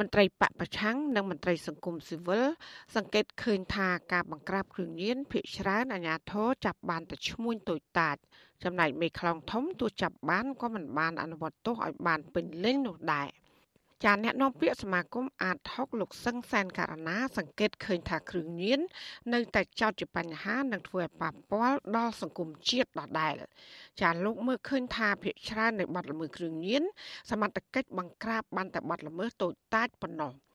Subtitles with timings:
[0.00, 2.46] មន្ត្រីបពប្រឆាំងនិងមន្ត្រីសង្គមស៊ីវិល
[2.96, 8.16] សង្កេតឃើញថាការបង្ក្រាបគ្រឿងញៀនភ ieck ច្រើនអាជ្ញាធរចាប់បានតែឈ្មួញតូចតាច
[8.64, 13.28] ចំណែកមេខ្លោងធំទោះចាប់បានក៏មិនបានអនុវត្តទោសឲ្យបានពេញលេញនោះដែរ
[14.04, 18.80] ចាអ្នកនាំពាក្យសមាគមអាត6លោកសឹងសានករណា សង្កេតឃើញថាគ្រឿងញៀន
[19.32, 23.34] នៅតែចោទជាបញ្ហានិងធ្វើឲ្យប៉ះពាល់ដល់សង្គមជាតិដដែល
[24.00, 26.82] ចាលោកមើលឃើញថាភាគច្រើននៃបាត់ល្មើសគ្រឿងញៀន
[27.30, 30.49] សមត្ថកិច្ចបង្ក្រាបបានតែបាត់ល្មើសតូចតាចប៉ុណ្ណោះចា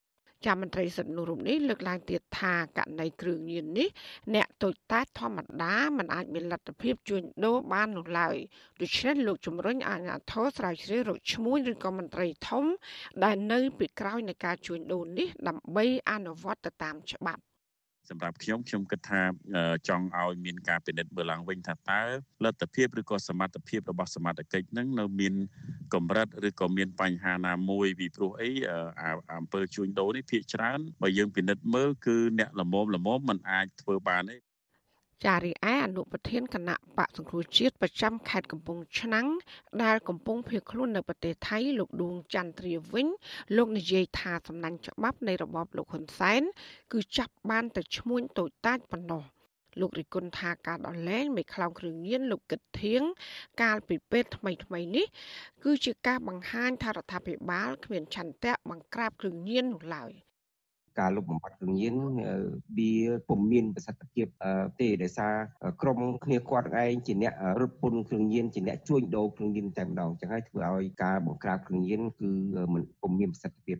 [0.60, 3.88] មន្ត្រីសិទ្ធិមនុស្សរូបនេះលើកឡើងទៀតថាករណីគ្រឿងញៀននេះ
[4.34, 8.36] អ្នកតូចតាចធម្មតាมันអាចមានលទ្ធភាពជួញដូរបាននោះឡើយ
[8.80, 12.64] ដូច្នេះលោកជំរុញអាជ្ញាធរស្រាវជ្រាវរកឈ្មោះឬក៏មន្ត្រីធំ
[13.24, 17.42] ដែលនៅពីក្រោយនៃការជួញដូរនេះដើម្បីអនុវត្តទៅតាមច្បាប់
[18.10, 19.20] សម្រាប់ខ្ញុំខ្ញុំគិតថា
[19.88, 22.02] ចង់ឲ្យមានការពិនិត្យមើលឡើងវិញថាតើ
[22.44, 25.34] លទ្ធភាពឬក៏សមត្ថភាពរបស់សមត្ថកិច្ចនឹងនៅមាន
[25.94, 28.50] កម្រិតឬក៏មានបញ្ហាណាមួយពីព្រោះអី
[29.34, 34.36] អំពើជួញដូរនេះភាគច្រើនបើយើងពិនិត្យមើលគឺអ្នកល្មមល្មមมันអាចធ្វើបានទេ
[35.24, 39.26] ចារីឯអនុប្រធានគណៈបកសង្គ្រោះជាតិប្រចាំខេត្តកំពង់ឆ្នាំង
[39.82, 43.06] ដែលកំពុងភៀសខ្លួននៅប្រទេសថៃលោកឌួងចន្ទ្រាវិញ
[43.56, 46.42] លោកនិយាយថាសំណាញ់ច្បាប់នៃរបបលោកហ៊ុនសែន
[46.92, 49.22] គឺចាប់បានតែឈ្មួញតូចតាចប៉ុណ្ណោះ
[49.80, 53.02] លោករិគុណថាការដោះលែងមេខ្លោងគ្រឿងញៀនលោកគិតធៀង
[53.62, 55.06] កាលពីពេលថ្មីថ្មីនេះ
[55.64, 60.12] គឺជាការបង្ហាញថារដ្ឋាភិបាលគ្មានឆន្ទៈបង្ក្រាបគ្រឿងញៀននោះឡើយ។
[60.98, 61.94] ការលុបបំបាត់គ្រឿងញៀន
[62.78, 62.92] វា
[63.28, 64.26] ពុំមានប្រសិទ្ធភាព
[64.80, 65.34] ទេដោយសារ
[65.82, 72.30] ក្រុមគ្នាគាត់ឯងជាអ្នករត់ពន្ធគ្រឿងញៀនជាអ្នកជួញដូរគ្រឿងញៀនតែម្ដងចឹងហើយធ្វើឲ្យការបង្ក្រាបគ្រឿងញៀនគឺ
[72.74, 73.78] មិនពុំមានប្រសិទ្ធភាព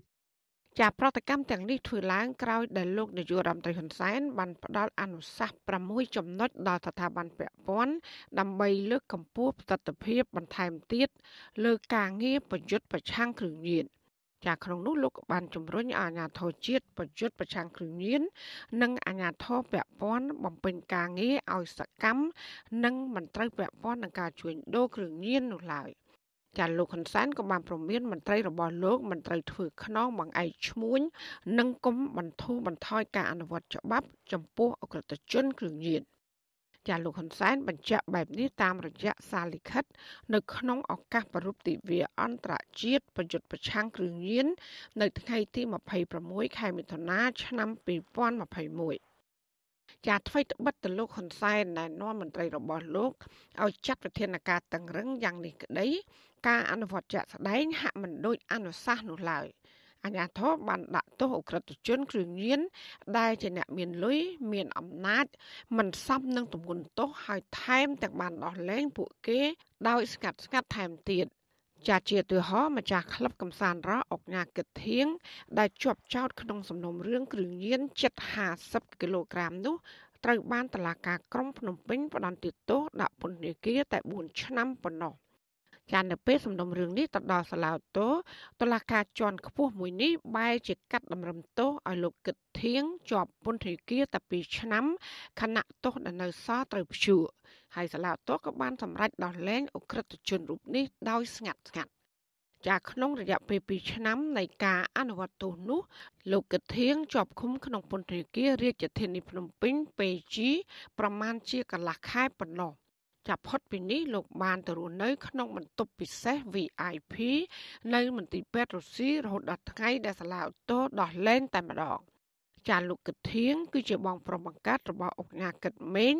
[0.80, 7.94] ជាប្រតិកម្មទាំងនេះធ្វើឡើងក្រោយដែលលោកនាយករដ្ឋមន្ត្រីហ៊ុនសែនបានផ្ដល់អនុសាសន៍6ចំណុចដល់ស្ថាប័នពាក់ព័ន្ធ
[8.38, 11.08] ដើម្បីលើកកម្ពស់ប្រសិទ្ធភាពបន្ថែមទៀត
[11.64, 13.84] លើការងារប្រយុទ្ធប្រឆាំងគ្រឿងញៀន
[14.44, 18.22] ចាក្នុងនោះលោកបានជំរុញអាជ្ញាធរជាតិប្រយុទ្ធប្រឆាំងគ្រឿងញៀន
[18.82, 22.24] និងអាជ្ញាធរពាក់ព័ន្ធបំពេញការងារឲ្យសកម្ម
[22.84, 25.90] និងមិនត្រូវពាក់ព័ន្ធនឹងការជួញដូរគ្រឿងញៀននោះឡើយ
[26.58, 31.00] ចាលោកហ៊ុនសែនក៏បានប្រមានមន្ត្រីរបស់លោកមិនត្រូវធ្វើខ្នងបង្អែកឈ្មួញ
[31.58, 36.02] និងគុំបន្ធូរបន្ថយការអនុវត្តច្បាប់ ចំពោះអក្រិតជនគ្រឿងញៀន
[36.88, 39.84] ចាលោកហ៊ុនសែនបញ្ជាក់បែបនេះតាមរយៈសារលិខិត
[40.34, 44.46] នៅក្នុងឱកាសប្រពៃទិវាអន្តរជាតិប្រយុទ្ធប្រឆាំងគ្រឿងញៀន
[45.00, 45.62] នៅថ្ងៃទី
[46.12, 47.68] 26ខែមិថុនាឆ្នាំ
[49.08, 53.12] 2021ចាថ្មីត្បិតទៅលោកហ៊ុនសែនណែនាំមន្ត្រីរបស់លោក
[53.64, 55.88] ឲ្យចាត់វិធានការតឹងរឹងយ៉ាងនេះក្តី
[56.48, 59.46] ការអនុវត្តជាក់ស្ដែងហាក់មិនដូចអនុសាសន៍នោះឡើយ។
[60.06, 62.60] អាញាធរបានដាក់ទោសអ ுக ្រិតជនគ្រឿងញៀន
[63.18, 64.18] ដែលជាអ្នកមានលុយ
[64.52, 65.26] មានអំណាច
[65.76, 69.40] មិនសមនឹងទម្ងន់ទោសហើយថែមទាំងបានដោះលែងពួកគេ
[69.88, 71.26] ដោយស្កាត់ស្ងាត់ថែមទៀត
[71.88, 75.06] ចាជាទើហោម្ចាស់ក្លឹបកំសាន្តរ៉អុកញ៉ាគិតធៀង
[75.58, 78.12] ដែលជាប់ចោតក្នុងសំណុំរឿងគ្រឿងញៀនជិត
[78.56, 79.76] 50គីឡូក្រាមនោះ
[80.24, 85.14] ត្រូវបានតឡាការក្រុងភ្នំពេញផ្ដន្ទាទោសដាក់ពន្ធនាគារតែ4ឆ្នាំប៉ុណ្ណោះ
[85.92, 88.08] ចានៅពេលសំណុំរឿងនេះទៅដល់សាឡាវតូ
[88.60, 94.84] តឡាការជាន់ខ្ពស់មួយនេះបែរជាកាត់តម្រឹមទោសឲ្យលោកគិតធៀងជាប់ពន្ធនាគារតែ2ឆ្នាំ
[95.40, 97.24] ខណៈទោសដែលនៅសល់ត្រូវព្យួរ
[97.74, 101.90] ហើយសាឡាវតូក៏បានសម្រេចដោះលែងអ ுக ្រិតជនរូបនេះដោយស្ងាត់ស្ងាត់
[102.68, 105.80] ចាក្នុងរយៈពេល2ឆ្នាំនៃការអនុវត្តទោសនោះ
[106.32, 110.50] លោកកឹកធៀងជាប់ឃុំក្នុងពន្ធនាគាររាជធានីភ្នំពេញពេជី
[110.98, 112.72] ប្រមាណជាកន្លះខែប៉ុណ្ណោះ
[113.28, 117.14] ចាប់ផុតពីនេះលោកបានទៅរស់នៅក្នុងបន្ទប់ពិសេស VIP
[117.94, 121.98] នៅមន្ទីរពេទ្យរុស្ស៊ីរហូតដល់ថ្ងៃដែលសាឡាអូតូដោះលែងតែម្ដង
[122.68, 126.14] ចាលោកកឹកធៀងគឺជាបងប្រុសបង្កើតរបស់អង្គការកឹកមេង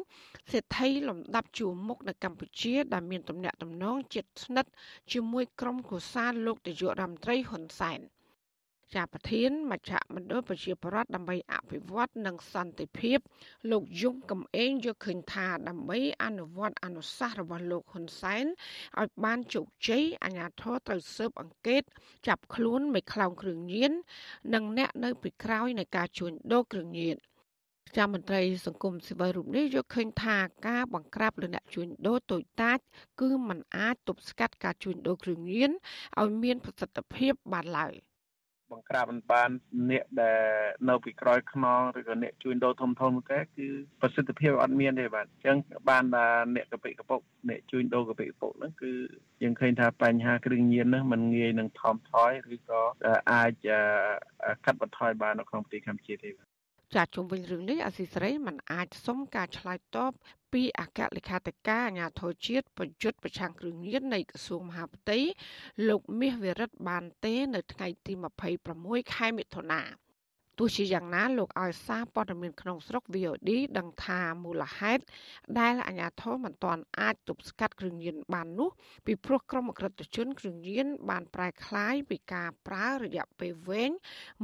[0.51, 4.71] សេដ្ឋីលំដាប់ជួរមុខនៅកម្ពុជាដែលមានទំនាក់ទំនងជិតស្និទ្ធ
[5.13, 8.01] ជាមួយក្រុមគូសាលោកនាយករដ្ឋមន្ត្រីហ៊ុនសែន។
[8.95, 13.19] ជាប្រធានមជ្ឈមណ្ឌលប្រជាប្រដ្ឋដើម្បីអភិវឌ្ឍនិងសន្តិភាព
[13.71, 18.45] លោកយងកំឯងយកឃើញថាដើម្បីអនុវត្តអនុសាសន៍របស់លោកហ៊ុនសែន
[19.01, 21.83] ឲ្យបានជោគជ័យអាជ្ញាធរត្រូវស៊ើបអង្កេត
[22.27, 23.93] ចាប់ខ្លួនមេខ្លោងគ្រឿងញៀន
[24.55, 27.17] និងអ្នកនៅពីក្រោយនៃការជួញដូរគ្រឿងញៀន
[27.97, 32.79] ចាមន្ត្រីសង្គមស៊ីវិលរូបនេះយកឃើញថាការបង្ក្រាបលើអ្នកជួញដូរតូចតាច
[33.21, 35.71] គឺมันអាចទប់ស្កាត់ការជួញដូរគ្រឿងញៀន
[36.21, 37.95] ឲ្យមានប្រសិទ្ធភាពបានឡើយ។
[38.73, 39.51] បង្ក្រាបមិនបាន
[39.91, 40.41] អ្នកដែល
[40.89, 43.69] នៅពីក្រោយខ្នងឬក៏អ្នកជួញដូរធំធំទេគឺ
[44.01, 45.57] ប្រសិទ្ធភាពអត់មានទេបាទអញ្ចឹង
[45.89, 48.93] បានថាអ្នកកពិកពុកអ្នកជួញដូរកពិកពុកហ្នឹងគឺ
[49.43, 52.83] យើងឃើញថាបញ្ហាគ្រឿងញៀនហ្នឹងมันងាយនឹងថមថយឬក៏
[53.33, 53.69] អាច
[54.65, 56.31] កាត់បន្ថយបាននៅក្នុងប្រទេសកម្ពុជាទេ
[56.95, 60.13] ចាជុំវិញរឿងនេះអស៊ីសេរីមិនអាចសុំការឆ្លើយតប
[60.53, 65.19] ពីអគ្គលេខាធិការអាជ្ញាធរជាតិប្រយុទ្ធប្រឆាំងគ្រឿងញៀននៃក្រសួងមហាផ្ទៃ
[65.89, 68.13] លោកមាសវិរិទ្ធបានទេ នៅថ្ងៃទី
[68.65, 69.83] 26ខែមិថុនា
[70.59, 75.03] ទោះជាយ៉ាងណាលោកឲ្យសារព័ត៌មានក្នុងស្រុក VOD ដឹងថាមូលហេតុ
[75.59, 78.71] ដែលអាជ្ញាធរមិនទាន់អាចទប់ស្កាត់គ្រឿងញៀនបាននោះ
[79.07, 83.91] ពីព្រោះក្រុមអក្រិតជនគ្រឿងញៀនបានប្រែក្លាយពីការប្រើរយៈពេលវែង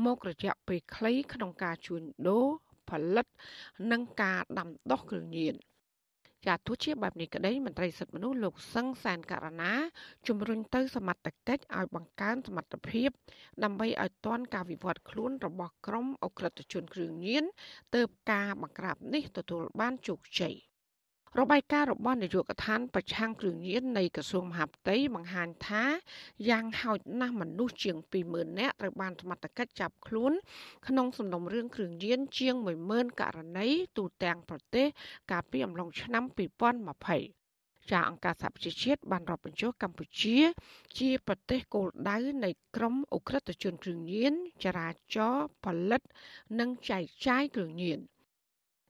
[0.05, 2.47] មករយៈពេលខ្លីក្នុងការជួញដូរ
[2.89, 3.27] ផលិត
[3.93, 5.55] និងការដាំដុះគ្រឿងញៀន។
[6.47, 9.73] ចាទោះជាបែបនេះក្តីមន្ត្រីសិទ្ធិមនុស្សលោកសឹងសានករណា
[10.29, 13.09] ជំរុញទៅសមត្ថកិច្ចឲ្យបង្កើនសមត្ថភាព
[13.65, 17.45] ដើម្បីឲ្យទាន់ការវិវត្តខ្លួនរបស់ក្រុមអ ுக ្រិតជនគ្រឿងញៀន
[17.95, 20.55] ទៅការបង្ក្រាបនេះទទួលបានជោគជ័យ
[21.41, 25.85] របាយការណ៍របស់នាយកដ្ឋានប្រឆាំងគ្រឿងញៀននៃក្រសួងមហាផ្ទៃបង្ហាញថា
[26.49, 27.97] យ៉ាងហោចណាស់មនុស្សជាង
[28.29, 30.33] 20,000នាក់ត្រូវបានសមត្ថកិច្ចចាប់ខ្លួន
[30.89, 32.55] ក្នុងសំណុំរឿងគ្រឿងញៀនជាង
[32.89, 33.69] 10,000ករណី
[33.99, 34.87] ទូទាំងប្រទេស
[35.31, 40.39] កាលពីអំឡុងឆ្នាំ2020ចាអង្គការសហប្រជាជាតិបានរាប់បញ្ចុះកម្ពុជា
[40.99, 44.33] ជាប្រទេសគោលដៅនៃក្រមអ ுக ្រិតជនគ្រឿងញៀន
[44.65, 46.03] ចរាចរផលិត
[46.61, 48.01] និងចែកចាយគ្រឿងញៀន